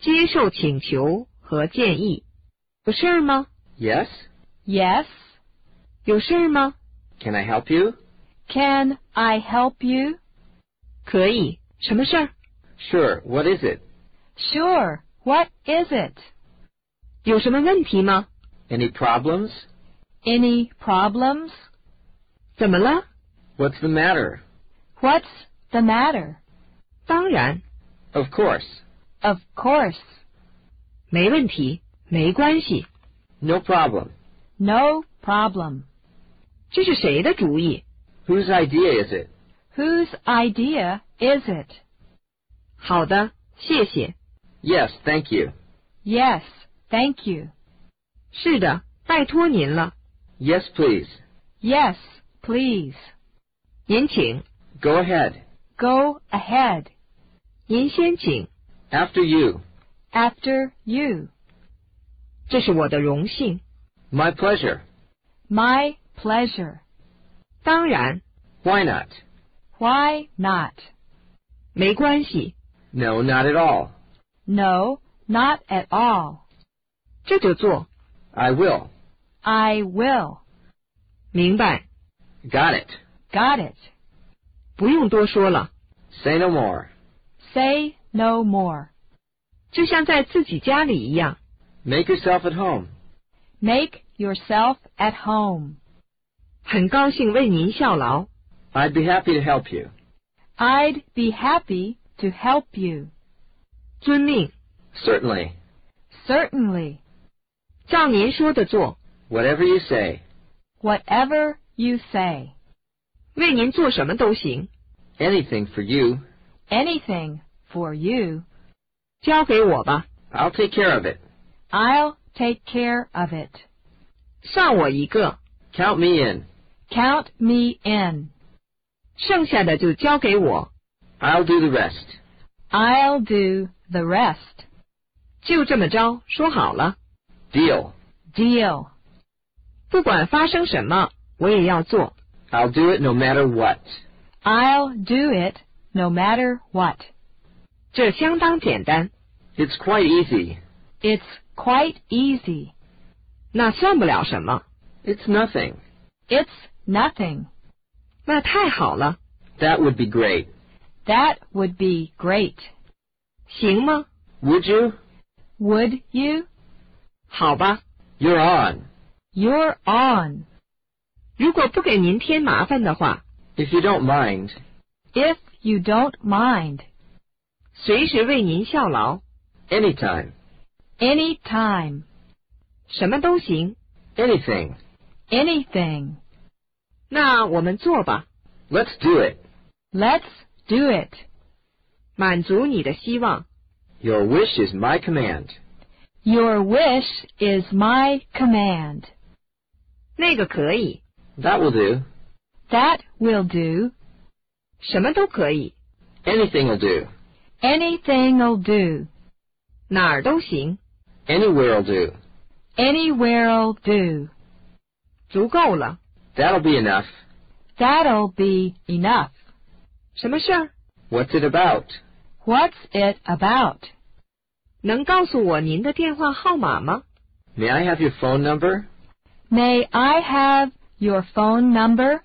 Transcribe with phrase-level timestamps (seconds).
[0.00, 2.24] 接受请求和建议。
[2.84, 3.46] 有事儿吗？
[3.78, 4.08] Yes?
[4.66, 5.06] Yes.
[6.04, 6.74] 有事儿吗？
[7.20, 7.94] Can I help you?
[8.48, 10.18] Can I help you?
[11.04, 11.58] 可以。
[11.78, 12.28] 什么事儿？
[12.78, 13.20] Sure.
[13.22, 13.80] What is it?
[14.36, 15.00] Sure.
[15.24, 16.14] What is it?
[17.24, 18.28] 有什么问题吗？
[18.68, 19.50] Any problems?
[20.22, 21.50] Any problems?
[22.56, 23.04] 怎么了？
[23.56, 24.40] What's the matter?
[25.00, 25.24] What's
[25.70, 26.36] the matter?
[27.06, 27.62] 当然，
[28.12, 28.64] Of course.
[29.20, 29.96] Of course.
[31.10, 32.86] 没问题，没关系。
[33.40, 34.08] No problem.
[34.56, 35.82] No problem.
[36.70, 37.84] 这是谁的主意？
[38.26, 39.28] Whose idea is it?
[39.76, 41.70] Whose idea is it?
[42.76, 44.14] 好的，谢谢。
[44.62, 45.52] Yes, thank you.
[46.04, 46.42] Yes.
[46.88, 47.48] Thank you.
[48.30, 49.94] 是的，拜托您了。
[50.38, 51.08] Yes, please.
[51.60, 51.96] Yes,
[52.42, 52.94] please.
[53.86, 54.42] 您请，
[54.80, 55.34] Go ahead.
[55.76, 56.86] Go ahead.
[57.66, 58.48] 您先请，
[58.90, 59.60] After you.
[60.12, 61.28] After you.
[62.48, 63.60] 这是我的荣幸。
[64.12, 64.80] My pleasure.
[65.48, 66.78] My pleasure.
[67.62, 68.22] 当然，
[68.62, 69.08] Why not?
[69.78, 70.74] Why not?
[71.72, 72.54] 没关系，
[72.92, 73.90] No, not at all.
[74.44, 76.38] No, not at all.
[77.24, 77.86] 这就做。
[78.32, 78.88] I will.
[79.42, 80.38] I will.
[81.32, 81.84] 明白，
[82.44, 82.88] Got it.
[83.32, 83.76] Got it.
[84.76, 85.70] 不用多说了，
[86.22, 86.86] Say no more.
[87.52, 88.88] Say no more.
[89.70, 91.38] 就像在自己家里一样。
[91.82, 92.86] Make yourself at home.
[93.60, 95.76] Make yourself at home.
[96.64, 98.26] 很高兴为您效劳。
[98.72, 99.90] I'd be happy to help you.
[100.56, 103.08] I'd be happy to help you.
[104.00, 104.50] 遵命，
[104.94, 105.52] Certainly.
[106.26, 106.98] Certainly.
[107.86, 108.98] 照您说的做，
[109.30, 110.20] Whatever you say.
[110.80, 112.50] Whatever you say.
[113.34, 114.68] 为您做什么都行。
[115.18, 116.18] Anything for you.
[116.68, 117.40] Anything
[117.72, 118.42] for you.
[119.22, 121.18] 交给我吧， I'll take care of it.
[121.70, 123.50] I'll take care of it.
[124.42, 125.38] 算我一个，
[125.72, 126.44] Count me in.
[126.88, 128.30] Count me in.
[129.16, 130.70] 剩下的就交给我。
[131.18, 132.04] I'll do the rest.
[132.70, 134.66] I'll do the rest.
[135.42, 136.96] 就这么着，说好了。
[137.52, 137.92] Deal.
[138.34, 138.88] Deal.
[139.88, 142.14] 不管发生什么，我也要做。
[142.50, 143.80] I'll do it no matter what.
[144.44, 145.56] I'll do it
[145.92, 146.98] no matter what.
[147.92, 149.10] 这相当简单，
[149.56, 150.58] It's quite easy.
[151.00, 151.22] It's
[151.54, 152.72] quite easy.
[153.52, 154.62] 那算不了什么。
[155.04, 155.74] It's nothing.
[156.28, 156.48] It's
[156.86, 157.46] nothing.
[158.24, 159.18] 那太好了，
[159.58, 160.48] That would be great.
[161.06, 162.56] That would be great.
[163.48, 164.06] 行吗？
[164.42, 164.92] Would you?
[165.58, 166.46] Would you?
[167.28, 167.80] 好吧，
[168.18, 168.82] You're on.
[169.32, 170.44] You're on.
[171.36, 173.22] 如果不给您添麻烦的话，
[173.56, 174.50] If you don't mind.
[175.14, 176.80] If you don't mind.
[177.74, 179.20] 随时为您效劳，
[179.68, 180.32] Anytime.
[180.98, 182.02] Anytime.
[182.88, 183.76] 什么都行。
[184.16, 184.74] Anything.
[185.28, 186.16] Anything.
[187.08, 188.26] 那我们做吧，
[188.70, 189.36] Let's do it.
[189.92, 190.24] Let's
[190.66, 191.12] do it.
[192.16, 193.44] 满足你的希望。
[194.00, 195.48] Your wish is my command.
[196.22, 197.06] Your wish
[197.38, 199.04] is my command.
[200.16, 201.02] 那个可以，
[201.38, 202.02] That will do.
[202.70, 203.92] That will do.
[204.80, 205.74] 什么都可以，
[206.24, 207.06] Anything will do.
[207.60, 209.06] Anything'll do.
[209.88, 210.78] 哪儿都行，
[211.26, 212.12] Anywhere will do.
[212.76, 214.28] Anywhere'll do.
[215.28, 215.98] 足够了。
[216.36, 217.06] That'll be enough.
[217.78, 219.30] That'll be enough.
[220.14, 220.70] 什么事儿？
[221.10, 221.84] What's it about?
[222.44, 223.78] What's it about?
[224.82, 227.02] 能告诉我您的电话号码吗？
[227.56, 228.84] May I have your phone number?
[229.50, 232.20] May I have your phone number?